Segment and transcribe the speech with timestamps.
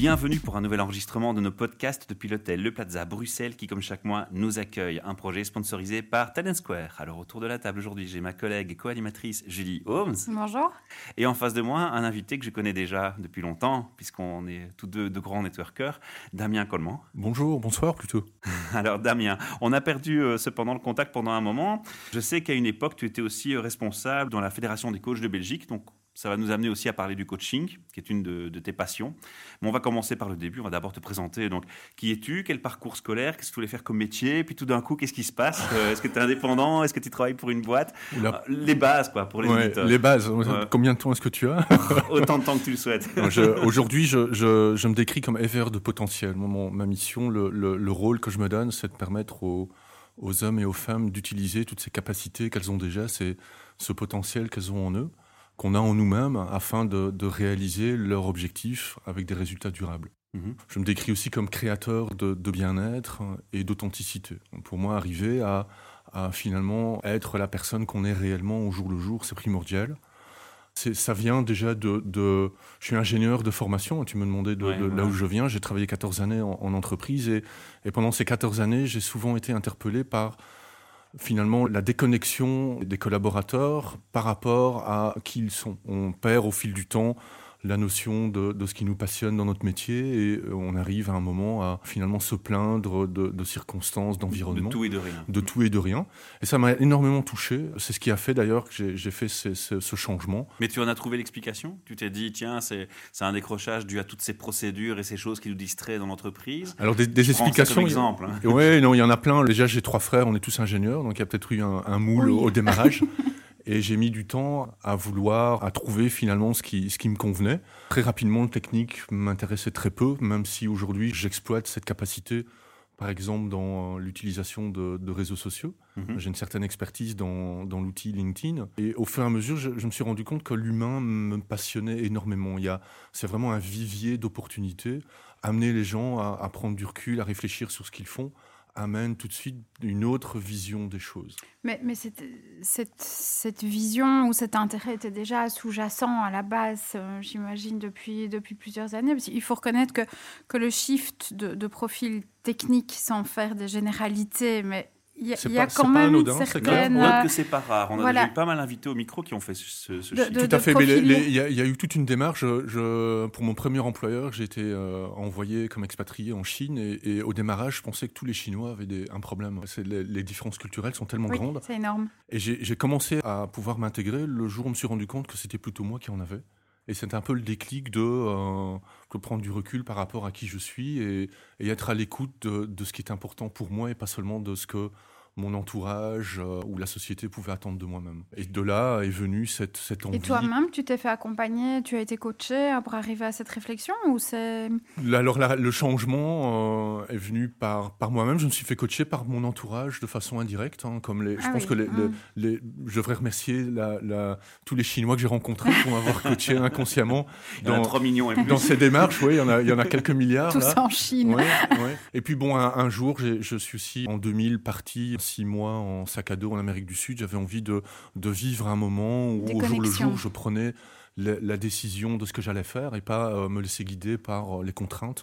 [0.00, 3.82] Bienvenue pour un nouvel enregistrement de nos podcasts depuis l'hôtel Le Plaza Bruxelles qui, comme
[3.82, 4.98] chaque mois, nous accueille.
[5.04, 6.94] Un projet sponsorisé par Talent Square.
[6.96, 10.16] Alors, autour de la table aujourd'hui, j'ai ma collègue et co-animatrice Julie Holmes.
[10.28, 10.72] Bonjour.
[11.18, 14.70] Et en face de moi, un invité que je connais déjà depuis longtemps, puisqu'on est
[14.78, 16.00] tous deux de grands networkers,
[16.32, 17.00] Damien Coleman.
[17.12, 18.24] Bonjour, bonsoir plutôt.
[18.72, 21.82] Alors, Damien, on a perdu euh, cependant le contact pendant un moment.
[22.14, 25.20] Je sais qu'à une époque, tu étais aussi euh, responsable dans la Fédération des coachs
[25.20, 25.68] de Belgique.
[25.68, 25.84] Donc,
[26.20, 28.72] ça va nous amener aussi à parler du coaching, qui est une de, de tes
[28.74, 29.14] passions.
[29.62, 30.60] Mais on va commencer par le début.
[30.60, 31.48] On va d'abord te présenter.
[31.48, 31.64] Donc,
[31.96, 32.44] qui es-tu?
[32.44, 33.38] Quel parcours scolaire?
[33.38, 34.44] Qu'est-ce que tu voulais faire comme métier?
[34.44, 35.62] Puis tout d'un coup, qu'est-ce qui se passe?
[35.72, 36.84] Euh, Est-ce que tu es indépendant?
[36.84, 37.94] Est-ce que tu travailles pour une boîte?
[38.18, 38.42] Oula.
[38.50, 40.30] Euh, Les bases, quoi, pour les Ouais, les bases.
[40.70, 41.66] Combien de temps est-ce que tu as?
[42.10, 43.08] Autant de temps que tu le souhaites.
[43.64, 46.34] Aujourd'hui, je, je- je me décris comme éveilleur de potentiel.
[46.36, 49.70] Mon- ma mission, le, le- le rôle que je me donne, c'est de permettre aux,
[50.18, 53.38] aux hommes et aux femmes d'utiliser toutes ces capacités qu'elles ont déjà, c'est
[53.78, 55.10] ce potentiel qu'elles ont en eux,
[55.60, 60.08] qu'on a en nous-mêmes, afin de, de réaliser leurs objectifs avec des résultats durables.
[60.32, 60.54] Mhm.
[60.68, 63.20] Je me décris aussi comme créateur de, de bien-être
[63.52, 64.36] et d'authenticité.
[64.64, 65.66] Pour moi, arriver à,
[66.14, 69.98] à finalement être la personne qu'on est réellement au jour le jour, c'est primordial.
[70.74, 74.78] Ça vient déjà de, de- Je suis ingénieur de formation, tu me demandais de, Ouais,
[74.78, 75.02] de voilà.
[75.02, 75.46] là où je viens.
[75.46, 77.42] J'ai travaillé 14 années en, en entreprise et,
[77.84, 80.38] et pendant ces 14 années, j'ai souvent été interpellé par
[81.18, 85.76] finalement la déconnexion des collaborateurs par rapport à qui ils sont.
[85.86, 87.16] On perd au fil du temps
[87.62, 89.98] la notion de, de ce qui nous passionne dans notre métier
[90.32, 94.22] et euh, on arrive à un moment à finalement se plaindre de, de circonstances, De
[94.22, 95.24] d'environnement tout et de rien.
[95.28, 96.06] de tout et de rien.
[96.40, 97.66] Et ça m'a énormément touché.
[97.76, 100.48] C'est ce qui a fait d'ailleurs que j'ai- fait ce, changement.
[100.60, 101.78] Mais tu en as trouvé l'explication?
[101.84, 105.16] Tu t'es dit, tiens, c'est c'est un décrochage dû à toutes ces procédures et ces
[105.18, 106.74] choses qui nous distraient dans l'entreprise?
[106.78, 107.74] Alors des, explications.
[107.74, 108.24] comme il y a- exemple.
[108.26, 108.48] hein.
[108.48, 109.44] Ouais, non, il y en a plein.
[109.44, 111.82] Déjà, j'ai trois frères, on est tous ingénieurs, donc il y a peut-être eu un,
[111.86, 112.44] un moule Oui.
[112.44, 113.02] au démarrage.
[113.66, 117.16] Et j'ai mis du temps à vouloir, à trouver finalement ce qui, ce qui me
[117.16, 117.60] convenait.
[117.88, 122.46] Très rapidement, le technique m'intéressait très peu, même si aujourd'hui j'exploite cette capacité,
[122.96, 125.74] par exemple dans l'utilisation de, de réseaux sociaux.
[125.96, 126.18] Mhm.
[126.18, 128.68] J'ai une certaine expertise dans, dans l'outil LinkedIn.
[128.78, 131.38] Et au fur et à mesure, je, je me suis rendu compte que l'humain me
[131.38, 132.56] passionnait énormément.
[133.12, 135.00] C'est vraiment un vivier d'opportunités.
[135.42, 138.32] Amener les gens à, à prendre du recul, à réfléchir sur ce qu'ils font,
[138.74, 141.36] amène tout de suite une autre vision des choses.
[141.62, 141.80] Mais,
[142.62, 148.94] cette, vision ou cet intérêt était déjà sous-jacent à la base, euh, j'imagine, depuis, plusieurs
[148.94, 149.16] années.
[149.16, 150.02] Qu'il faut reconnaître que,
[150.48, 155.36] que le shift de, de profil technique, sans faire des généralités, mais il y a,
[155.36, 156.96] y pas- quand même anodin, Note, certaine...
[156.96, 157.90] euh, que c'est pas rare.
[157.90, 158.20] On a voilà.
[158.22, 160.30] déjà eu pas mal d'invités au micro qui ont fait ce, ce De- chiffre.
[160.30, 162.40] de- Tout à fait, il y, a- il y a eu toute une démarche.
[162.40, 166.98] Je, je- pour mon premier employeur, j'ai été euh, envoyé comme expatrié en Chine et,
[167.04, 169.60] et au démarrage, je pensais que tous les Chinois avaient des- un problème.
[169.84, 171.60] Les, les différences culturelles sont tellement oui, grandes.
[171.66, 172.08] c'est énorme.
[172.30, 175.26] Et j'ai j'ai commencé à pouvoir m'intégrer le jour où je me suis rendu compte
[175.26, 176.40] que c'était plutôt moi qui en avais.
[176.88, 178.78] Et c'était un peu le déclic de, euh,
[179.20, 181.30] prendre du recul par rapport à qui je suis et,
[181.60, 184.66] être à l'écoute de ce qui est important pour moi et pas seulement de ce
[184.66, 184.90] que
[185.40, 188.22] mon entourage euh, ou la société pouvait attendre de moi-même.
[188.36, 190.16] Et de là est venue cette, cette envie.
[190.16, 193.48] Et toi-même, tu t'es fait accompagner, tu as été coaché euh, pour arriver à cette
[193.48, 194.68] réflexion ou c'est...
[195.12, 198.38] Alors la- le changement euh, est venu par, par moi-même.
[198.38, 200.84] Je me suis fait coacher par mon entourage de façon indirecte.
[200.84, 202.12] hein, comme les, je Ah pense oui, que les, hum.
[202.36, 206.22] les- les- je devrais remercier la- la- tous les Chinois que j'ai rencontrés pour m'avoir
[206.22, 207.26] coaché inconsciemment
[207.64, 208.44] dans, 3 millions et plus.
[208.44, 209.22] dans ces démarches.
[209.22, 210.52] Oui, il y en a, il y en a quelques milliards.
[210.52, 210.74] Tous là.
[210.82, 211.34] en Chine.
[211.34, 211.44] Ouais,
[211.82, 211.96] ouais.
[212.14, 216.06] Et puis bon, un, un jour, je suis aussi en 2000 parti six mois en
[216.06, 217.18] sac à dos en Amérique du Sud.
[217.18, 217.82] J'avais envie de,
[218.16, 220.74] de vivre un moment où au jour le jour, je prenais
[221.16, 224.60] la, la décision de ce que j'allais faire et pas euh, me laisser guider par
[224.60, 225.22] euh, les contraintes.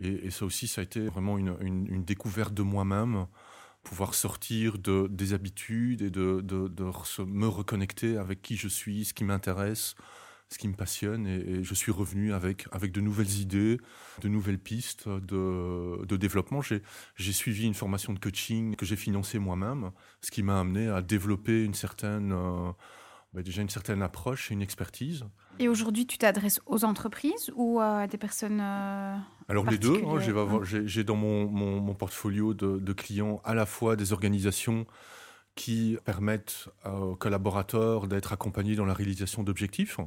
[0.00, 3.26] Et, et ça aussi, ça a été vraiment une, une- une découverte de moi-même,
[3.82, 6.68] pouvoir sortir de, des habitudes et de, de-
[7.24, 9.94] me reconnecter avec qui je suis, ce qui m'intéresse,
[10.48, 11.26] ce qui me passionne.
[11.26, 13.78] Et, et je suis revenu avec, avec de nouvelles idées,
[14.20, 16.60] de nouvelles pistes de, de développement.
[16.62, 19.90] J'ai suivi une formation de coaching que j'ai financée moi-même,
[20.20, 22.70] ce qui m'a amené à développer une certaine, euh,
[23.32, 25.24] bah, déjà une certaine approche et une expertise.
[25.58, 29.16] Et aujourd'hui, tu t'adresses aux entreprises ou à des personnes euh,
[29.48, 33.66] Alors les deux, hein, j'ai dans mon, mon- mon portfolio de, de clients à la
[33.66, 34.86] fois des organisations
[35.54, 39.98] qui permettent aux collaborateurs d'être accompagnés dans la réalisation d'objectifs,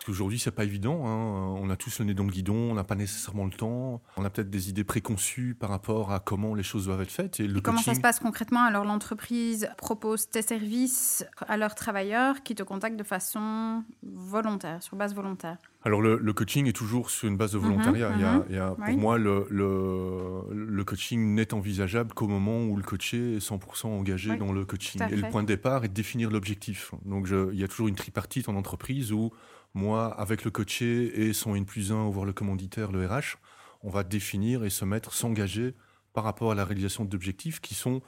[0.00, 1.06] Parce qu'aujourd'hui, c'est pas évident.
[1.06, 1.58] Hein.
[1.60, 4.00] On a tous le nez dans le guidon, on n'a pas nécessairement le temps.
[4.16, 7.38] On a peut-être des idées préconçues par rapport à comment les choses doivent être faites.
[7.38, 8.62] Et, le comment ça se passe concrètement?
[8.62, 14.96] Alors, l'entreprise propose tes services à leurs travailleurs qui te contactent de façon volontaire, sur
[14.96, 15.58] base volontaire.
[15.82, 18.12] Alors le, coaching est toujours sur une base de volontariat.
[18.48, 18.70] il y a.
[18.70, 24.36] Pour moi, le, le, coaching n'est envisageable qu'au moment où le coaché est 100% engagé
[24.36, 25.00] dans le coaching.
[25.10, 26.92] Et le point de départ est de définir l'objectif.
[27.04, 29.30] Donc il y a toujours une tripartite en entreprise où
[29.74, 33.36] moi, avec le coaché et son N plus 1, voire le commanditaire, le RH,
[33.82, 35.74] on va définir et se mettre, s'engager
[36.12, 38.02] par rapport à la réalisation d'objectifs qui sont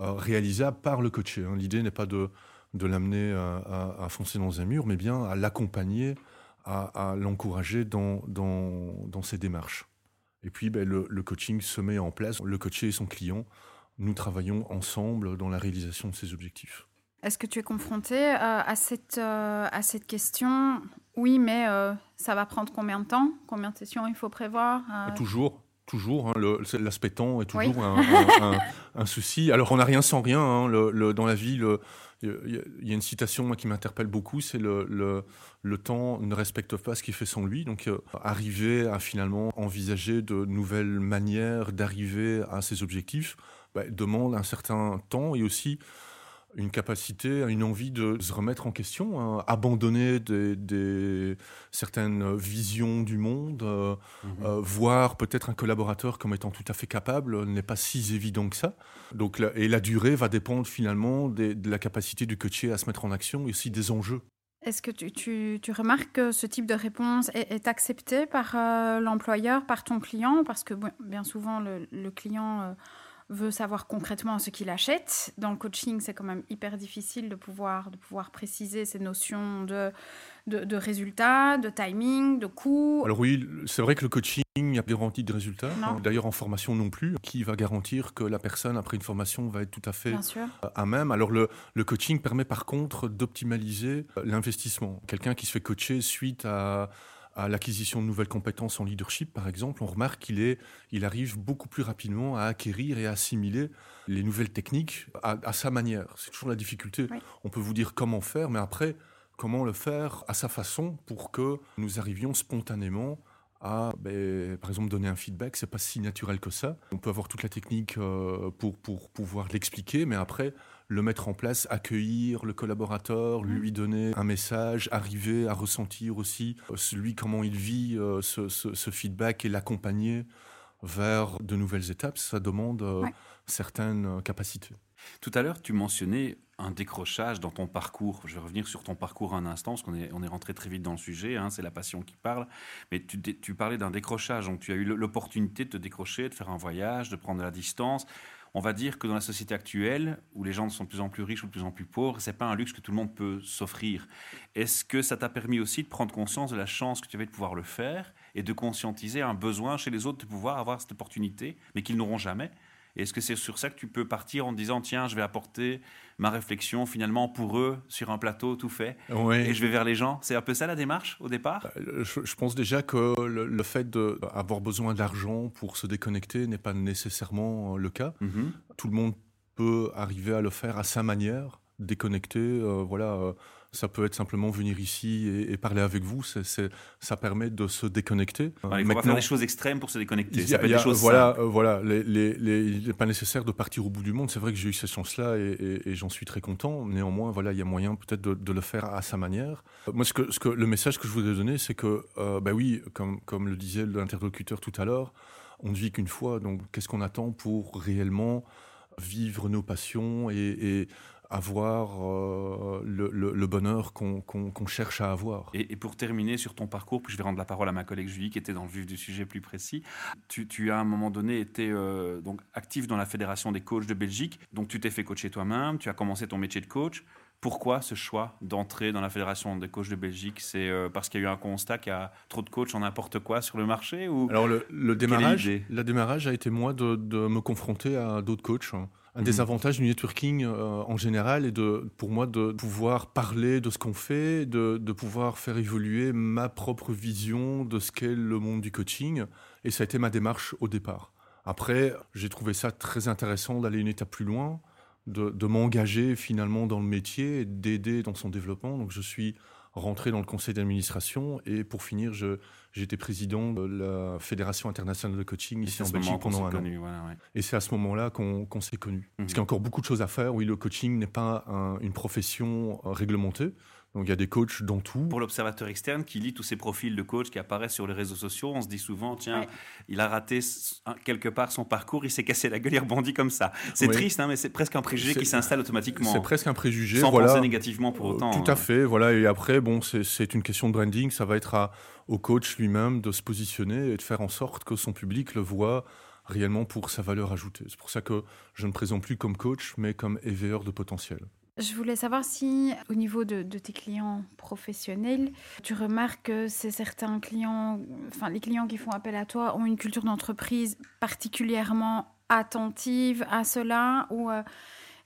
[0.00, 1.44] euh, réalisables par le coaché.
[1.44, 1.56] Hein.
[1.56, 2.30] L'idée n'est pas de,
[2.74, 6.14] l'amener à, foncer dans un mur, mais bien à l'accompagner,
[6.64, 8.22] à, l'encourager dans,
[9.22, 9.86] ses démarches.
[10.42, 12.40] Et puis, ben, le, le, coaching se met en place.
[12.42, 13.46] Le coaché et son client,
[13.98, 16.86] nous travaillons ensemble dans la réalisation de ces objectifs.
[17.22, 20.80] Est-ce que tu es confronté euh, à, cette, euh, à cette question?
[21.16, 23.30] Oui, mais euh, ça va prendre combien de temps?
[23.46, 24.82] Combien de sessions il faut prévoir
[25.16, 25.62] Toujours.
[25.86, 26.34] Toujours, hein,
[26.80, 28.58] l'aspect temps est toujours un,
[28.96, 29.52] un, souci.
[29.52, 30.40] Alors, on n'a rien sans rien.
[30.40, 31.60] Hein, le, dans la vie,
[32.22, 35.22] il y a une citation qui m'interpelle beaucoup, c'est le, le,
[35.62, 37.64] le, temps ne respecte pas ce qu'il fait sans lui.
[37.64, 37.88] Donc,
[38.20, 43.36] arriver à finalement envisager de nouvelles manières d'arriver à ses objectifs
[43.76, 45.78] bah, demande un certain temps et aussi
[46.56, 51.36] une capacité, une envie de se remettre en question, hein, abandonner des,
[51.70, 53.94] certaines visions du monde, euh,
[54.24, 54.30] mhm.
[54.44, 58.48] euh, voir peut-être un collaborateur comme étant tout à fait capable n'est pas si évident
[58.48, 58.76] que ça.
[59.14, 63.04] Donc, et la durée va dépendre finalement de la capacité du coaché à se mettre
[63.04, 64.22] en action et aussi des enjeux.
[64.62, 69.64] Est-ce que tu, tu, remarques que ce type de réponse est, accepté par euh, l'employeur,
[69.64, 70.42] par ton client?
[70.44, 72.74] Parce que bien souvent, le, client
[73.28, 75.34] veut savoir concrètement ce qu'il achète.
[75.36, 79.64] Dans le coaching, c'est quand même hyper difficile de pouvoir, de pouvoir préciser ces notions
[79.64, 79.92] de,
[80.46, 83.02] de, résultats, de timing, de coût.
[83.04, 85.70] Alors oui, c'est vrai que le coaching, il n'y a pas de garantie de résultats.
[86.02, 87.16] D'ailleurs, en formation non plus.
[87.22, 90.14] Qui va garantir que la personne, après une formation, va être tout à fait
[90.74, 95.02] à même Alors le, le coaching permet par contre d'optimaliser l'investissement.
[95.06, 96.90] Quelqu'un qui se fait coacher suite à
[97.36, 100.58] à l'acquisition de nouvelles compétences en leadership, par exemple, on remarque qu'il est,
[100.90, 103.70] il arrive beaucoup plus rapidement à acquérir et à assimiler
[104.08, 106.06] les nouvelles techniques à, sa manière.
[106.16, 107.06] C'est toujours la difficulté.
[107.44, 108.96] On peut vous dire comment faire, mais après,
[109.36, 113.18] comment le faire à sa façon pour que nous arrivions spontanément
[113.60, 115.56] à, ben, par exemple, donner un feedback.
[115.56, 116.78] C'est pas si naturel que ça.
[116.92, 120.54] On peut avoir toute la technique euh, pour, pour pouvoir l'expliquer, mais après,
[120.88, 123.46] le mettre en place, accueillir le collaborateur, mmh.
[123.46, 128.90] lui donner un message, arriver à ressentir aussi euh, celui comment il vit euh, ce,
[128.90, 130.24] feedback et l'accompagner
[130.82, 133.04] vers de nouvelles étapes, ça demande euh,
[133.46, 134.74] certaines capacités.
[135.20, 138.22] Tout à l'heure, tu mentionnais un décrochage dans ton parcours.
[138.24, 140.70] Je vais revenir sur ton parcours un instant, parce qu'on est, on est rentré très
[140.70, 142.46] vite dans le sujet, hein, c'est la passion qui parle.
[142.90, 146.34] Mais tu, tu parlais d'un décrochage, donc tu as eu l'opportunité de te décrocher, de
[146.34, 148.06] faire un voyage, de prendre de la distance
[148.56, 151.10] on va dire que dans la société actuelle, où les gens sont de plus en
[151.10, 152.96] plus riches ou de plus en plus pauvres, c'est pas un luxe que tout le
[152.96, 154.08] monde peut s'offrir.
[154.54, 157.26] Est-ce que ça t'a permis aussi de prendre conscience de la chance que tu avais
[157.26, 160.80] de pouvoir le faire et de conscientiser un besoin chez les autres de pouvoir avoir
[160.80, 162.50] cette opportunité, mais qu'ils n'auront jamais?
[163.02, 165.80] Est-ce que c'est sur ça que tu peux partir en disant tiens, je vais apporter
[166.18, 169.94] ma réflexion finalement pour eux sur un plateau tout fait et je vais vers les
[169.94, 170.18] gens?
[170.22, 171.68] C'est un peu ça la démarche au départ?
[171.76, 176.72] Euh, je, pense déjà que le, fait d'avoir besoin d'argent pour se déconnecter n'est pas
[176.72, 178.14] nécessairement le cas.
[178.20, 178.52] Mhm.
[178.76, 179.14] Tout le monde
[179.54, 182.38] peut arriver à le faire à sa manière, déconnecter.
[182.38, 183.14] Euh, voilà.
[183.14, 183.32] Euh,
[183.76, 186.22] ça peut être simplement venir ici et, parler avec vous.
[186.22, 188.52] ça permet de se déconnecter.
[188.64, 190.44] il ne faut pas faire des choses extrêmes pour se déconnecter.
[190.44, 191.80] des choses voilà, euh, voilà.
[191.84, 194.30] il n'est pas nécessaire de partir au bout du monde.
[194.30, 196.86] C'est vrai que j'ai eu cette chance-là et, j'en suis très content.
[196.86, 199.62] Néanmoins, voilà, il y a moyen peut-être de, le faire à sa manière.
[199.92, 202.52] Moi, ce que, ce que, le message que je voudrais donner, c'est que, euh, bah
[202.52, 205.12] oui, comme, comme le disait l'interlocuteur tout à l'heure,
[205.60, 206.40] on ne vit qu'une fois.
[206.40, 208.44] Donc, qu'est-ce qu'on attend pour réellement
[208.98, 210.88] vivre nos passions et
[211.30, 215.50] avoir euh, le, bonheur qu'on cherche à avoir.
[215.54, 218.08] Et, pour terminer sur ton parcours, puis je vais rendre la parole à ma collègue
[218.08, 219.82] Julie qui était dans le vif du sujet plus précis.
[220.28, 223.60] Tu, tu as à un moment donné été euh, donc actif dans la fédération des
[223.60, 226.66] coachs de Belgique, donc tu t'es fait coacher toi-même, tu as commencé ton métier de
[226.66, 227.04] coach.
[227.42, 230.40] Pourquoi ce choix d'entrer dans la fédération des coachs de Belgique?
[230.40, 232.74] C'est euh, parce qu'il y a eu un constat qu'il y a trop de coachs
[232.74, 236.72] en n'importe quoi sur le marché ou Alors le, démarrage, le démarrage a été moi
[236.72, 238.72] de, de me confronter à d'autres coachs.
[239.18, 239.40] Un des mhm.
[239.40, 243.78] avantages du networking euh, en général est de, pour moi de pouvoir parler de ce
[243.78, 248.60] qu'on fait, de, de, pouvoir faire évoluer ma propre vision de ce qu'est le monde
[248.60, 249.24] du coaching.
[249.64, 251.14] Et ça a été ma démarche au départ.
[251.46, 254.60] Après, j'ai trouvé ça très intéressant d'aller une étape plus loin,
[255.06, 258.76] de, de m'engager finalement dans le métier d'aider dans son développement.
[258.76, 259.34] Donc je suis
[259.76, 262.12] rentrer dans le conseil d'administration et pour finir,
[262.72, 267.16] j'étais président de la Fédération internationale de coaching ici en Belgique pendant un an.
[267.34, 269.10] Et c'est à ce moment-là qu'on s'est connus.
[269.18, 270.34] Parce qu'il y a encore beaucoup de choses à faire.
[270.34, 271.44] Oui, le coaching n'est pas
[271.80, 273.52] une profession réglementée.
[273.96, 275.06] Donc il y a des coachs dans tout.
[275.08, 278.14] Pour l'observateur externe qui lit tous ces profils de coach qui apparaissent sur les réseaux
[278.14, 279.46] sociaux, on se dit souvent, tiens,
[279.88, 280.40] il a raté
[281.02, 283.52] quelque part son parcours, il s'est cassé la gueule, il rebondit comme ça.
[283.72, 286.12] C'est triste, hein, mais c'est presque un préjugé qui s'installe automatiquement.
[286.12, 287.00] C'est presque un préjugé.
[287.00, 288.32] Sans penser négativement pour autant.
[288.32, 288.56] tout à hein.
[288.56, 289.14] fait, voilà.
[289.14, 291.10] Et après, bon, c'est une question de branding.
[291.10, 291.72] Ça va être à,
[292.06, 295.40] au coach lui-même de se positionner et de faire en sorte que son public le
[295.40, 295.86] voit
[296.26, 297.64] réellement pour sa valeur ajoutée.
[297.68, 301.20] C'est pour ça que je ne présente plus comme coach, mais comme éveilleur de potentiel.
[301.58, 305.32] Je voulais savoir si, au niveau de, tes clients professionnels,
[305.62, 309.64] tu remarques que c'est certains clients, enfin les clients qui font appel à toi, ont
[309.64, 314.42] une culture d'entreprise particulièrement attentive à cela ou euh,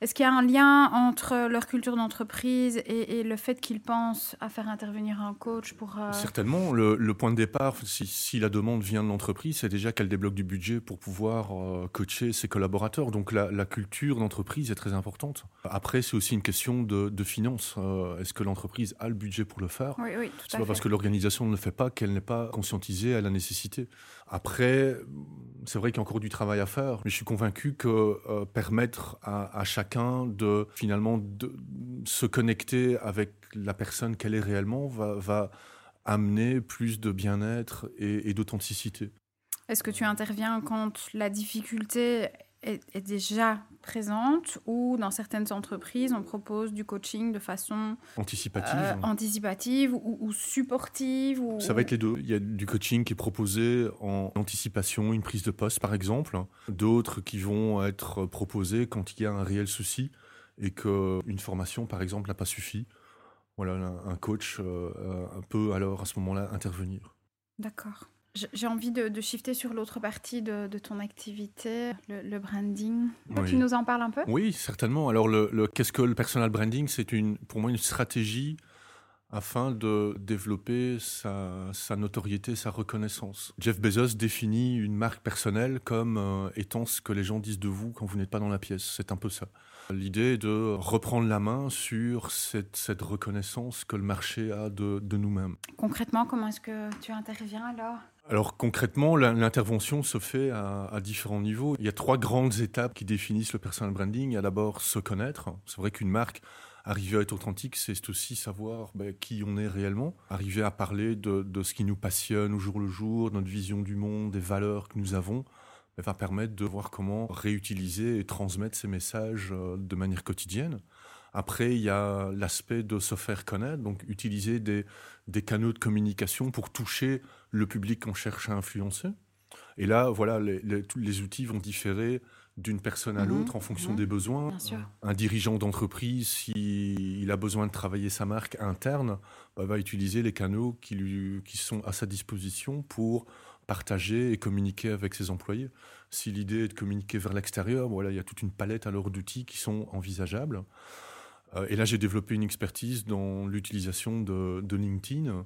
[0.01, 4.35] est-ce qu'il y a un lien entre leur culture d'entreprise et, le fait qu'ils pensent
[4.41, 5.99] à faire intervenir un coach pour...
[5.99, 6.73] Euh, Certainement.
[6.73, 10.43] Le, point de départ, si, la demande vient de l'entreprise, c'est déjà qu'elle débloque du
[10.43, 13.11] budget pour pouvoir euh, coacher ses collaborateurs.
[13.11, 15.45] Donc la, culture d'entreprise est très importante.
[15.65, 17.75] Après, c'est aussi une question de, de finances.
[17.77, 19.93] Euh, est-ce que l'entreprise a le budget pour le faire?
[19.99, 23.13] Oui, oui, tout pas parce que l'organisation ne le fait pas qu'elle n'est pas conscientisée
[23.13, 23.87] à la nécessité.
[24.27, 24.97] Après,
[25.67, 28.17] c'est vrai qu'il y a encore du travail à faire, mais je suis convaincu que
[28.45, 29.63] permettre à, à
[29.97, 31.53] de finalement de
[32.05, 35.51] se connecter avec la personne qu'elle est réellement va, va
[36.05, 39.11] amener plus de bien-être et d'authenticité.
[39.67, 42.29] Est-ce que tu interviens quand la difficulté
[42.63, 49.01] est, déjà présente ou dans certaines entreprises, on propose du coaching de façon anticipative, euh,
[49.01, 51.59] anticipative ou, supportive ou...
[51.59, 52.15] Ça va être les deux.
[52.19, 55.93] Il y a du coaching qui est proposé en anticipation, une prise de poste par
[55.93, 56.37] exemple,
[56.67, 60.11] d'autres qui vont être proposés quand il y a un réel souci
[60.59, 62.85] et qu'une formation par exemple n'a pas suffi.
[63.57, 63.73] Voilà,
[64.05, 67.15] un coach euh, peut alors à ce moment-là intervenir.
[67.59, 68.09] D'accord.
[68.53, 73.09] J'ai envie de, shifter sur l'autre partie de, ton activité, le, branding.
[73.45, 74.23] Tu nous en parles un peu?
[74.27, 75.09] Oui, certainement.
[75.09, 76.87] Alors, le, qu'est-ce que le personal branding?
[76.87, 77.05] C'est
[77.47, 78.57] pour moi une stratégie
[79.31, 83.53] afin de développer sa, notoriété, sa reconnaissance.
[83.59, 87.69] Jeff Bezos définit une marque personnelle comme euh, étant ce que les gens disent de
[87.69, 88.83] vous quand vous n'êtes pas dans la pièce.
[88.83, 89.47] C'est un peu ça.
[89.89, 95.17] L'idée est de reprendre la main sur cette, reconnaissance que le marché a de, de
[95.17, 95.55] nous-mêmes.
[95.77, 97.97] Concrètement, comment est-ce que tu interviens alors?
[98.29, 101.75] Alors concrètement, l'intervention se fait à, différents niveaux.
[101.79, 104.31] Il y a trois grandes étapes qui définissent le personal branding.
[104.31, 105.49] Il y a d'abord se connaître.
[105.65, 106.41] C'est vrai qu'une marque,
[106.85, 110.15] arriver à être authentique, c'est aussi savoir ben, qui on est réellement.
[110.29, 113.95] Arriver à parler de, ce qui nous passionne au jour le jour, notre vision du
[113.95, 115.43] monde, des valeurs que nous avons,
[115.97, 120.79] ben, va permettre de voir comment réutiliser et transmettre ces messages euh, de manière quotidienne.
[121.33, 124.85] Après, il y a l'aspect de se faire connaître, donc utiliser des,
[125.27, 127.21] des canaux de communication pour toucher
[127.51, 129.09] le public qu'on cherche à influencer.
[129.77, 132.21] Et là, voilà, les, les, les outils vont différer
[132.57, 133.29] d'une personne à mhm.
[133.29, 133.97] l'autre en fonction mhm.
[133.97, 134.57] des besoins.
[135.01, 139.17] Un dirigeant d'entreprise, s'il il a besoin de travailler sa marque interne,
[139.55, 143.25] bah, va utiliser les canaux qui, lui, qui sont à sa disposition pour
[143.67, 145.69] partager et communiquer avec ses employés.
[146.09, 149.11] Si l'idée est de communiquer vers l'extérieur, voilà, il y a toute une palette alors
[149.11, 150.63] d'outils qui sont envisageables.
[151.55, 155.45] Euh, et là, j'ai développé une expertise dans l'utilisation de, LinkedIn,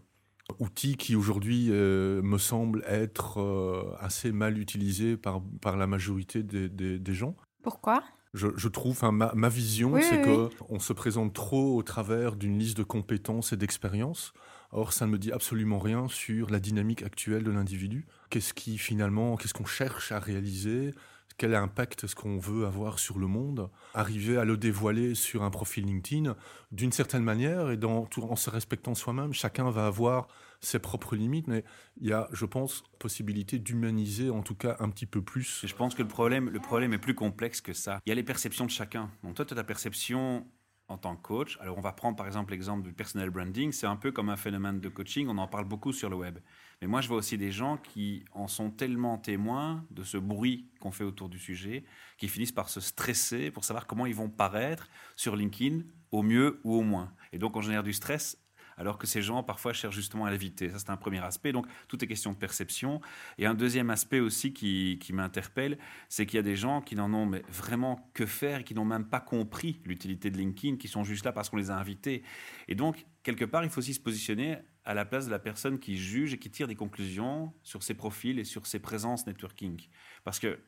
[0.59, 6.43] outil qui aujourd'hui euh, me semble être euh, assez mal utilisé par, par la majorité
[6.43, 7.35] des, des, gens.
[7.63, 8.03] Pourquoi?
[8.33, 12.77] Je, trouve, ma, ma, vision, c'est que qu'on se présente trop au travers d'une liste
[12.77, 14.33] de compétences et d'expériences.
[14.71, 18.05] Or, ça ne me dit absolument rien sur la dynamique actuelle de l'individu.
[18.29, 20.91] Qu'est-ce qui finalement, qu'est-ce qu'on cherche à réaliser?
[21.38, 25.50] Quel impact est-ce qu'on veut avoir sur le monde, arriver à le dévoiler sur un
[25.50, 26.36] profil LinkedIn
[26.72, 30.27] d'une certaine manière et en se respectant soi-même, chacun va avoir
[30.62, 31.63] ses propres limites, mais
[31.98, 35.62] il y a, je pense, possibilité d'humaniser en tout cas un petit peu plus.
[35.65, 38.00] Je pense que le problème, le problème est plus complexe que ça.
[38.06, 39.12] Il y a les perceptions de chacun.
[39.24, 40.48] Donc toi, tu as ta perception
[40.88, 41.58] en tant que coach.
[41.62, 44.36] Alors on va prendre par exemple l'exemple du personal branding, c'est un peu comme un
[44.36, 46.39] phénomène de coaching, on en parle beaucoup sur le web.
[46.82, 50.70] Mais moi, je vois aussi des gens qui en sont tellement témoins de ce bruit
[50.79, 51.86] qu'on fait autour du sujet,
[52.17, 56.60] qui finissent par se stresser pour savoir comment ils vont paraître sur LinkedIn, au mieux
[56.63, 57.13] ou au moins.
[57.34, 58.38] Et donc, on génère du stress
[58.77, 60.70] alors que ces gens parfois cherchent justement à l'éviter.
[60.70, 61.51] Ça, c'est un premier aspect.
[61.51, 63.01] Donc, tout est question de perception.
[63.38, 65.77] Et un deuxième aspect aussi qui, m'interpelle,
[66.10, 69.05] c'est qu'il y a des gens qui n'en ont vraiment que faire, qui n'ont même
[69.05, 72.24] pas compris l'utilité de LinkedIn, qui sont juste là parce qu'on les a invités.
[72.67, 75.80] Et donc, quelque part, il faut aussi se positionner à la place de la personne
[75.80, 79.82] qui juge et qui tire des conclusions sur ses profils et sur ses présences networking.
[80.24, 80.60] Parce que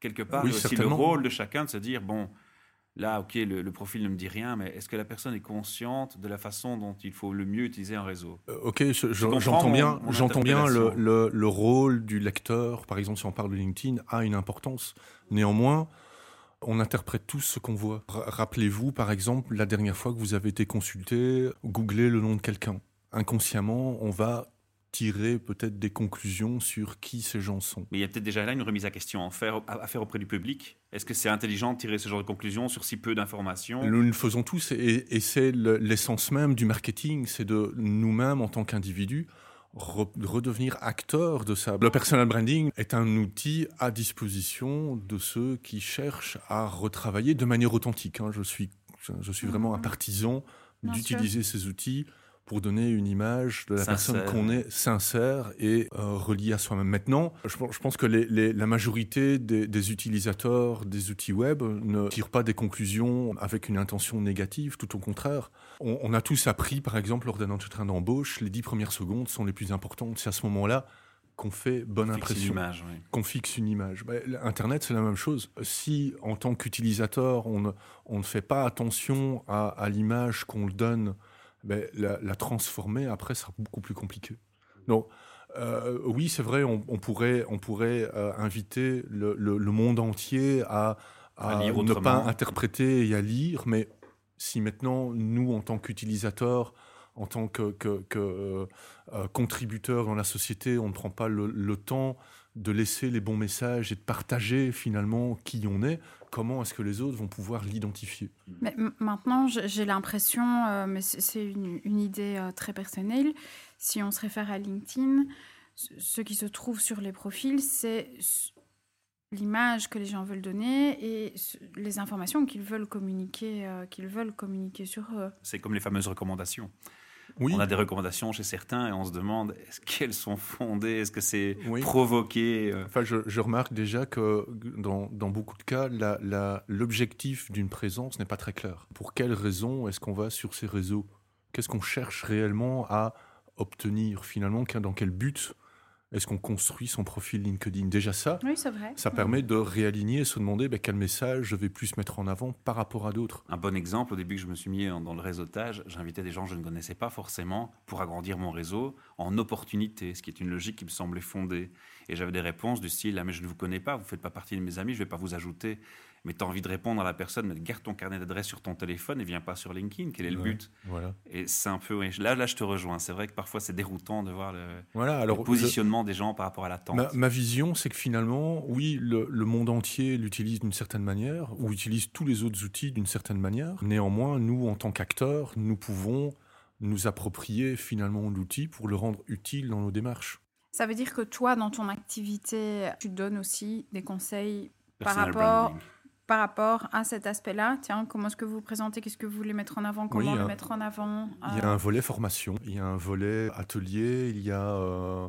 [0.00, 2.28] quelque part, a aussi le rôle de chacun de se dire, bon,
[2.96, 6.20] Là, ok, le, profil ne me dit rien, mais est-ce que la personne est consciente
[6.20, 8.40] de la façon dont il faut le mieux utiliser un réseau?
[8.48, 12.86] Euh, Ok, j'entends bien, j'entends bien le, le, rôle du lecteur.
[12.86, 14.94] Par exemple, si on parle de LinkedIn, a une importance.
[15.30, 15.88] Néanmoins,
[16.62, 18.04] on interprète tous ce qu'on voit.
[18.08, 22.42] Rappelez-vous, par exemple, la dernière fois que vous avez été consulté, googlez le nom de
[22.42, 22.80] quelqu'un.
[23.12, 24.52] Inconsciemment, on va
[24.92, 27.86] tirer peut-être des conclusions sur qui ces gens sont.
[27.90, 30.02] Mais il y a peut-être déjà là une remise à question à faire, à faire
[30.02, 30.78] auprès du public.
[30.92, 33.84] Est-ce que c'est intelligent de tirer ce genre de conclusions sur si peu d'informations?
[33.84, 38.64] Nous le faisons tous et, c'est l'essence même du marketing, c'est de nous-mêmes en tant
[38.64, 39.28] qu'individus
[39.72, 41.76] redevenir acteurs de ça.
[41.80, 47.44] Le personal branding est un outil à disposition de ceux qui cherchent à retravailler de
[47.44, 48.20] manière authentique.
[48.20, 48.32] Hein.
[48.32, 48.70] Je suis,
[49.20, 49.82] je suis vraiment un mmh.
[49.82, 50.44] partisan
[50.82, 52.06] d'utiliser ces outils
[52.50, 56.88] pour donner une image de la personne qu'on est sincère et euh, reliée à soi-même.
[56.88, 62.52] Maintenant, je, pense que la majorité des, utilisateurs des outils web ne tirent pas des
[62.52, 65.52] conclusions avec une intention négative, tout au contraire.
[65.78, 69.44] On, a tous appris, par exemple, lors d'un entretien d'embauche, les dix premières secondes sont
[69.44, 70.18] les plus importantes.
[70.18, 70.86] C'est à ce moment-là
[71.36, 72.52] qu'on fait bonne impression,
[73.12, 74.04] qu'on fixe une image.
[74.04, 75.52] Bah, Internet, c'est la même chose.
[75.62, 77.72] Si, en tant qu'utilisateur, on,
[78.10, 81.14] ne fait pas attention à, à l'image qu'on donne
[81.62, 84.36] ben, la, transformer après sera beaucoup plus compliqué.
[84.88, 85.06] Donc,
[85.56, 90.96] euh, oui, c'est vrai, on, pourrait, on pourrait euh, inviter le, monde entier à,
[91.38, 93.88] ne pas interpréter et à lire, mais
[94.38, 96.72] si maintenant, nous, en tant qu'utilisateurs,
[97.14, 97.74] en tant que,
[98.16, 98.66] euh,
[99.32, 102.16] contributeurs dans la société, on ne prend pas le temps
[102.56, 106.82] de laisser les bons messages et de partager finalement qui on est, comment est-ce que
[106.82, 112.52] les autres vont pouvoir l'identifier Mais Maintenant, j'ai l'impression, euh, mais c'est une, idée euh,
[112.52, 113.32] très personnelle,
[113.78, 115.24] si on se réfère à LinkedIn,
[115.74, 118.10] ce qui se trouve sur les profils, c'est
[119.32, 121.34] l'image que les gens veulent donner et
[121.76, 125.30] les informations qu'ils veulent communiquer, euh, qu'ils veulent communiquer sur eux.
[125.42, 126.70] C'est comme les fameuses recommandations.
[127.38, 131.12] On a des recommandations chez certains et on se demande est-ce qu'elles sont fondées, est-ce
[131.12, 132.84] que c'est provoqué euh?
[132.86, 134.46] Enfin, je, remarque déjà que
[134.76, 135.88] dans, beaucoup de cas,
[136.68, 138.86] l'objectif d'une présence n'est pas très clair.
[138.94, 141.06] Pour quelles raisons est-ce qu'on va sur ces réseaux?
[141.52, 143.14] Qu'est-ce qu'on cherche réellement à
[143.56, 144.64] obtenir finalement?
[144.80, 145.54] Dans quel but
[146.12, 147.86] est-ce qu'on construit son profil LinkedIn?
[147.86, 148.40] Déjà ça,
[148.96, 152.26] ça permet de réaligner et se demander ben, quel message je vais plus mettre en
[152.26, 153.44] avant par rapport à d'autres.
[153.48, 156.32] Un bon exemple, au début que je me suis mis dans le réseautage, j'invitais des
[156.32, 160.30] gens que je ne connaissais pas forcément pour agrandir mon réseau en opportunité, ce qui
[160.30, 161.70] est une logique qui me semblait fondée.
[162.08, 164.08] Et j'avais des réponses du style ah, mais je ne vous connais pas, vous ne
[164.08, 165.78] faites pas partie de mes amis, je ne vais pas vous ajouter
[166.24, 168.60] mais tu as envie de répondre à la personne, mais garde ton carnet d'adresse sur
[168.60, 170.10] ton téléphone et viens pas sur LinkedIn.
[170.10, 170.70] Quel est le but?
[170.84, 171.14] voilà.
[171.30, 171.98] Et c'est un peu.
[172.18, 172.98] Là, là, je te rejoins.
[172.98, 176.46] C'est vrai que parfois, c'est déroutant de voir le, voilà, alors, positionnement des gens par
[176.46, 176.96] rapport à l'attente.
[176.96, 181.72] Ma, ma vision, c'est que finalement, oui, le, monde entier l'utilise d'une certaine manière, ou
[181.72, 183.82] utilise tous les autres outils d'une certaine manière.
[183.82, 186.34] Néanmoins, nous, en tant qu'acteurs, nous pouvons
[186.80, 190.40] nous approprier finalement l'outil pour le rendre utile dans nos démarches.
[190.72, 195.74] Ça veut dire que toi, dans ton activité, tu donnes aussi des conseils par rapport
[196.26, 197.78] par rapport à cet aspect-là.
[197.82, 199.00] Tiens, comment est-ce que vous vous présentez?
[199.00, 200.06] Qu'est-ce que vous voulez mettre en avant?
[200.06, 201.28] Comment le mettre en avant?
[201.50, 204.62] Il y a un volet formation, il y a un volet atelier, il y a
[204.62, 205.26] euh,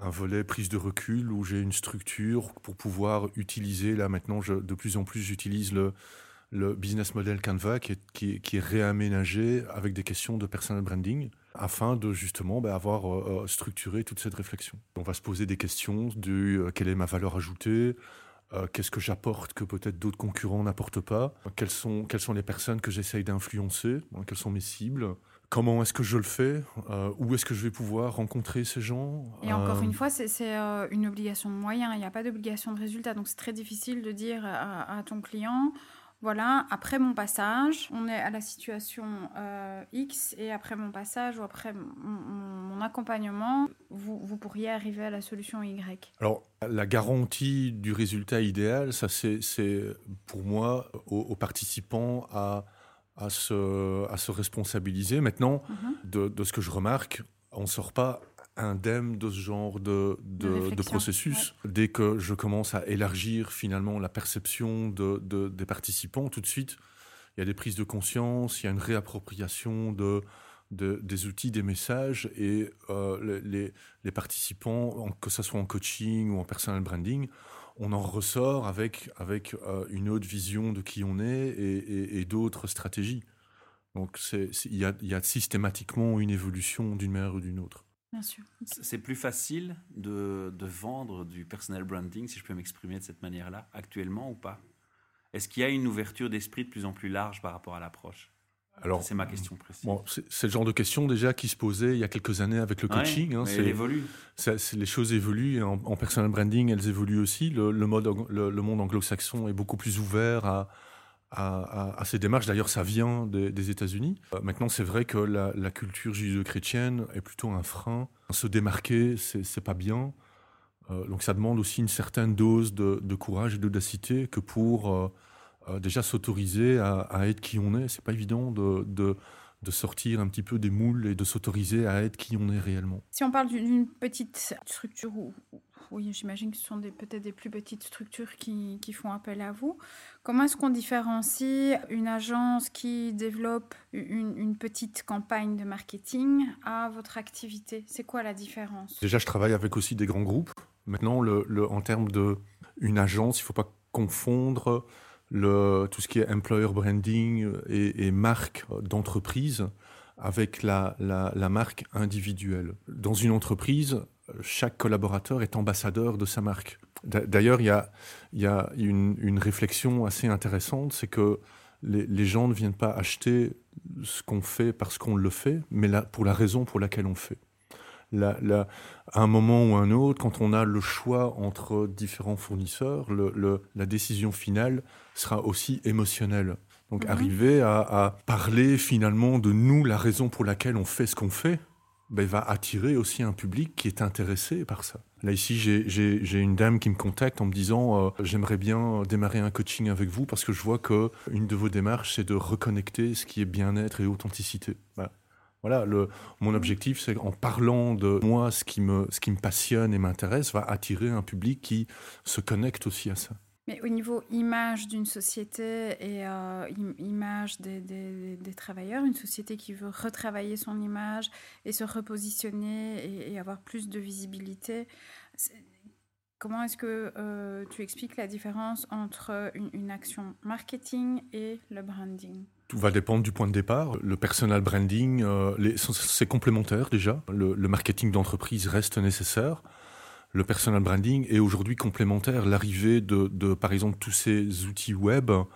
[0.00, 3.94] un volet prise de recul où j'ai une structure pour pouvoir utiliser.
[3.94, 5.94] Là, maintenant, je, de plus en plus, j'utilise le,
[6.52, 11.30] le business model Canva qui est, qui, est, réaménagé avec des questions de personal branding
[11.54, 14.78] afin de justement ben, avoir euh, euh, structuré toute cette réflexion.
[14.96, 17.96] On va se poser des questions de quelle est ma valeur ajoutée,
[18.54, 22.42] euh, qu'est-ce que j'apporte que peut-être d'autres concurrents n'apportent pas quelles sont, quelles sont les
[22.42, 25.14] personnes que j'essaye d'influencer hein, Quelles sont mes cibles
[25.48, 28.80] Comment est-ce que je le fais euh, Où est-ce que je vais pouvoir rencontrer ces
[28.80, 30.54] gens Et encore euh, une fois, c'est
[30.90, 31.92] une obligation de moyens.
[31.94, 33.14] Il n'y a pas d'obligation de résultat.
[33.14, 35.72] Donc c'est très difficile de dire à ton client
[36.22, 39.04] voilà, après mon passage, on est à la situation
[39.36, 45.20] euh, X et après mon passage ou après mon, accompagnement, vous, pourriez arriver à la
[45.20, 46.12] solution Y.
[46.20, 49.40] Alors, la garantie du résultat idéal, ça c'est
[50.26, 52.64] pour moi aux, participants à,
[53.16, 55.20] à, se, à se responsabiliser.
[55.20, 55.94] Maintenant, mhm.
[56.04, 58.20] de, de, ce que je remarque, on ne sort pas
[58.56, 61.54] indemne de ce genre de, de, processus.
[61.64, 66.76] Dès que je commence à élargir finalement la perception de, des participants, tout de suite,
[67.36, 70.22] il y a des prises de conscience, il y a une réappropriation de,
[70.70, 73.72] des outils, des messages, et euh, les,
[74.04, 77.28] les, participants, que ce soit en coaching ou en personal branding,
[77.76, 82.24] on en ressort avec, avec euh, une autre vision de qui on est et, et,
[82.26, 83.22] d'autres stratégies.
[83.94, 87.84] Donc il y a, y a systématiquement une évolution d'une manière ou d'une autre.
[88.20, 93.68] C'est plus facile de, vendre du personal branding, si je peux m'exprimer de cette manière-là,
[93.72, 94.60] actuellement ou pas?
[95.32, 97.80] Est-ce qu'il y a une ouverture d'esprit de plus en plus large par rapport à
[97.80, 98.30] l'approche?
[98.80, 99.84] Alors, c'est ma question précise.
[99.84, 102.58] Bon, c'est le genre de question déjà qui se posait il y a quelques années
[102.58, 103.34] avec le coaching.
[103.34, 104.02] hein, elle évolue.
[104.46, 107.50] les choses évoluent en, en, personal branding, elles évoluent aussi.
[107.50, 110.68] Le, mode, le, monde anglo-saxon est beaucoup plus ouvert à,
[111.32, 112.46] à, ces démarches.
[112.46, 114.20] D'ailleurs, ça vient des, États-Unis.
[114.34, 118.08] Euh, maintenant, c'est vrai que la, culture judéo-chrétienne est plutôt un frein.
[118.30, 120.12] Se démarquer, c'est pas bien.
[120.90, 125.78] Euh, donc, ça demande aussi une certaine dose de, courage et d'audacité que pour euh,
[125.80, 127.88] déjà s'autoriser à, être qui on est.
[127.88, 129.16] C'est pas évident de, de,
[129.70, 133.02] sortir un petit peu des moules et de s'autoriser à être qui on est réellement.
[133.10, 135.12] Si on parle d'une petite structure,
[135.92, 139.78] oui, j'imagine que ce sont peut-être des plus petites structures qui, font appel à vous.
[140.22, 147.18] Comment est-ce qu'on différencie une agence qui développe une, petite campagne de marketing à votre
[147.18, 147.84] activité?
[147.86, 148.98] C'est quoi la différence?
[149.00, 150.52] Déjà, je travaille avec aussi des grands groupes.
[150.86, 152.38] Maintenant, en termes de
[152.80, 154.86] une agence, il ne faut pas confondre
[155.30, 159.68] tout ce qui est employer branding et, marque d'entreprise
[160.18, 160.96] avec la,
[161.50, 162.74] marque individuelle.
[162.88, 164.00] Dans une entreprise,
[164.40, 166.78] chaque collaborateur est ambassadeur de sa marque.
[167.04, 167.90] D'ailleurs, il y a,
[168.32, 171.40] y a une, une, réflexion assez intéressante, c'est que
[171.82, 173.56] les, les, gens ne viennent pas acheter
[174.04, 177.14] ce qu'on fait parce qu'on le fait, mais pour la raison pour laquelle on le
[177.16, 177.38] fait
[178.12, 178.68] la, la,
[179.12, 183.62] à un moment ou un autre, quand on a le choix entre différents fournisseurs, le,
[183.74, 184.82] la décision finale
[185.14, 186.56] sera aussi émotionnelle.
[186.90, 187.10] Donc mhm.
[187.10, 191.30] arriver à, à, parler finalement de nous, la raison pour laquelle on fait ce qu'on
[191.30, 191.58] fait,
[192.12, 195.00] ben, va attirer aussi un public qui est intéressé par ça.
[195.22, 199.38] Là ici, j'ai une dame qui me contacte en me disant euh, j'aimerais bien démarrer
[199.38, 202.34] un coaching avec vous parce que je vois que une de vos démarches c'est de
[202.34, 204.76] reconnecter ce qui est bien-être et authenticité.
[204.96, 205.12] Voilà.
[206.40, 209.98] Mon objectif, c'est en parlant de moi, ce qui me, ce qui me passionne et
[209.98, 211.86] m'intéresse, va attirer un public qui
[212.24, 213.36] se connecte aussi à ça.
[213.68, 219.56] Mais au niveau image d'une société et euh, image des, des, des, travailleurs, une société
[219.56, 221.30] qui veut retravailler son image
[221.64, 224.88] et se repositionner et, avoir plus de visibilité,
[226.38, 231.82] comment est-ce que euh, tu expliques la différence entre une, une action marketing et le
[231.82, 232.46] branding?
[232.72, 233.98] Tout va dépendre du point de départ.
[234.02, 237.22] Le personal branding, euh, c'est complémentaire déjà.
[237.28, 239.62] Le, marketing d'entreprise reste nécessaire.
[240.34, 242.46] Le personal branding est aujourd'hui complémentaire.
[242.46, 245.52] L'arrivée de, de, par exemple, tous ces outils web mm-hmm.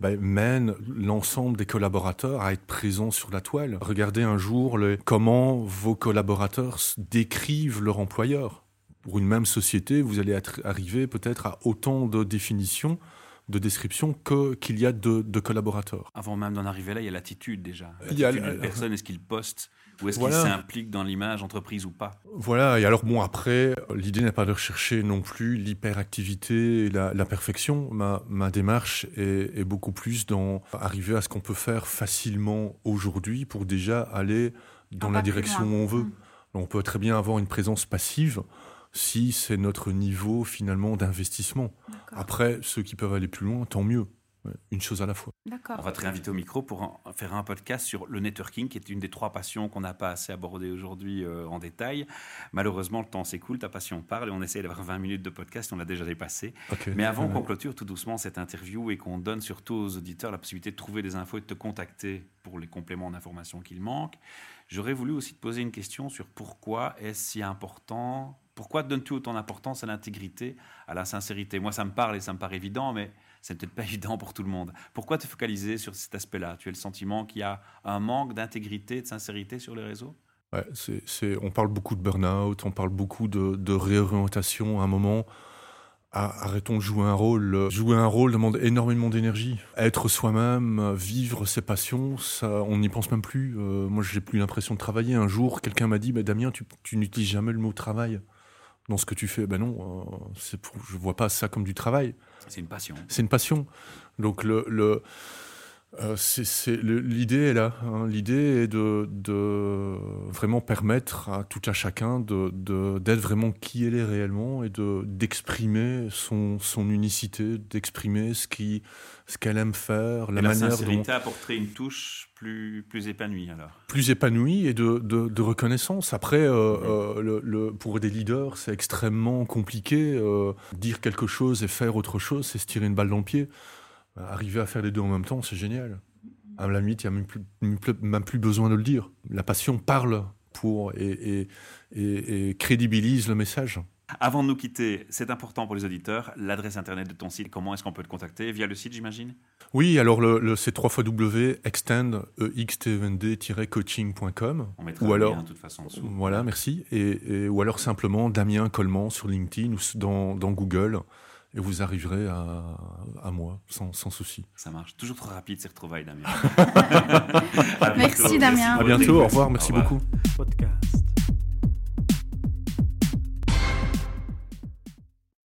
[0.00, 3.78] ben, mène l'ensemble des collaborateurs à être présents sur la toile.
[3.80, 8.64] Regardez un jour les, comment vos collaborateurs décrivent leur employeur.
[9.00, 12.98] Pour une même société, vous allez être, arriver peut-être à autant de définitions
[13.48, 16.10] de description que qu'il y a de, collaborateurs.
[16.14, 17.94] Avant même d'en arriver là, il y a l'attitude déjà.
[18.10, 19.70] Il y a la personne, est-ce qu'il poste
[20.02, 22.12] ou est-ce qu'il s'implique dans l'image entreprise ou pas?
[22.34, 27.24] Voilà, et alors bon, après, l'idée n'est pas de rechercher non plus l'hyperactivité et la,
[27.24, 27.88] perfection.
[27.92, 33.44] Ma, ma démarche est, beaucoup plus dans arriver à ce qu'on peut faire facilement aujourd'hui
[33.44, 34.52] pour déjà aller
[34.92, 36.04] dans la direction où on veut.
[36.04, 36.12] Mmh.
[36.54, 38.42] On peut très bien avoir une présence passive
[38.92, 41.72] si c'est notre niveau finalement d'investissement.
[42.12, 44.06] Après, ceux qui peuvent aller plus loin, tant mieux.
[44.70, 45.32] Une chose à la fois.
[45.70, 48.88] On va te réinviter au micro pour faire un podcast sur le networking, qui est
[48.88, 52.06] une des trois passions qu'on n'a pas assez abordées aujourd'hui euh, en détail.
[52.52, 55.72] Malheureusement, le temps s'écoule, ta passion parle et on essaie d'avoir 20 minutes de podcast,
[55.72, 56.54] on l'a déjà dépassé.
[56.94, 60.38] Mais avant qu'on clôture tout doucement cette interview et qu'on donne surtout aux auditeurs la
[60.38, 64.14] possibilité de trouver des infos et de te contacter pour les compléments d'informations qu'il manque,
[64.68, 69.34] j'aurais voulu aussi te poser une question sur pourquoi est-ce si important pourquoi donnes-tu autant
[69.34, 70.56] d'importance à l'intégrité,
[70.88, 71.60] à la sincérité?
[71.60, 74.34] Moi, ça me parle et ça me paraît évident, mais c'est peut-être pas évident pour
[74.34, 74.72] tout le monde.
[74.94, 76.56] Pourquoi te focaliser sur cet aspect-là?
[76.58, 80.16] Tu as le sentiment qu'il y a un manque d'intégrité, de sincérité sur les réseaux?
[80.52, 85.26] Ouais, c'est, On parle beaucoup de burn-out, on parle beaucoup de, réorientation à un moment.
[86.10, 87.70] Arrêtons de jouer un rôle.
[87.70, 89.58] Jouer un rôle demande énormément d'énergie.
[89.76, 93.56] Être soi-même, vivre ses passions, ça, on n'y pense même plus.
[93.58, 95.14] Euh, moi, j'ai plus l'impression de travailler.
[95.14, 98.20] Un jour, quelqu'un m'a dit bah, Damien, tu, tu n'utilises jamais le mot travail
[98.88, 99.46] dans ce que tu fais.
[99.46, 100.58] Ben non, euh,
[100.90, 102.14] je vois pas ça comme du travail.
[102.48, 102.94] C'est une passion.
[103.08, 103.66] C'est une passion.
[104.18, 105.02] Donc le, le
[106.00, 106.16] euh,
[106.82, 107.74] l'idée est là.
[107.82, 108.06] Hein.
[108.06, 109.96] L'idée est de, de,
[110.30, 116.08] vraiment permettre à tout à chacun d'être de, vraiment qui elle est réellement et d'exprimer
[116.10, 121.12] son, son unicité, d'exprimer ce qu'elle aime faire, la, manière sincérité dont...
[121.14, 126.12] apporterait une touche plus, plus épanouie alors Plus épanouie et de, reconnaissance.
[126.12, 130.20] Après, euh, euh, le, le, pour des leaders, c'est extrêmement compliqué.
[130.76, 133.48] Dire quelque chose et faire autre chose, c'est se tirer une balle dans le pied.
[134.18, 136.00] Arriver à faire les deux en même temps, c'est génial.
[136.56, 137.42] À la limite, il n'y a même plus,
[138.02, 139.10] même plus besoin de le dire.
[139.30, 141.48] La passion parle pour et, et,
[141.92, 143.80] et, et crédibilise le message.
[144.20, 147.74] Avant de nous quitter, c'est important pour les auditeurs, l'adresse internet de ton site, comment
[147.74, 148.50] est-ce qu'on peut te contacter?
[148.52, 149.34] Via le site, j'imagine?
[149.74, 152.22] Oui, alors le, le c'est www.extend,
[153.70, 154.68] coaching.com.
[154.78, 156.08] On mettra ou alors, lien, de toute façon en dessous.
[156.10, 156.86] Voilà, merci.
[156.90, 161.00] Et, et, ou alors simplement Damien Coleman sur LinkedIn ou dans, dans Google
[161.54, 162.62] et vous arriverez à,
[163.22, 164.44] à moi sans, sans, souci.
[164.54, 164.96] Ça marche.
[164.96, 166.28] Toujours trop rapide ces retrouvailles, Damien.
[167.96, 168.76] merci, Damien.
[168.76, 169.22] À bientôt.
[169.22, 169.50] Au revoir.
[169.50, 169.92] Merci au revoir.
[169.94, 170.04] beaucoup.
[170.36, 171.07] Podcast.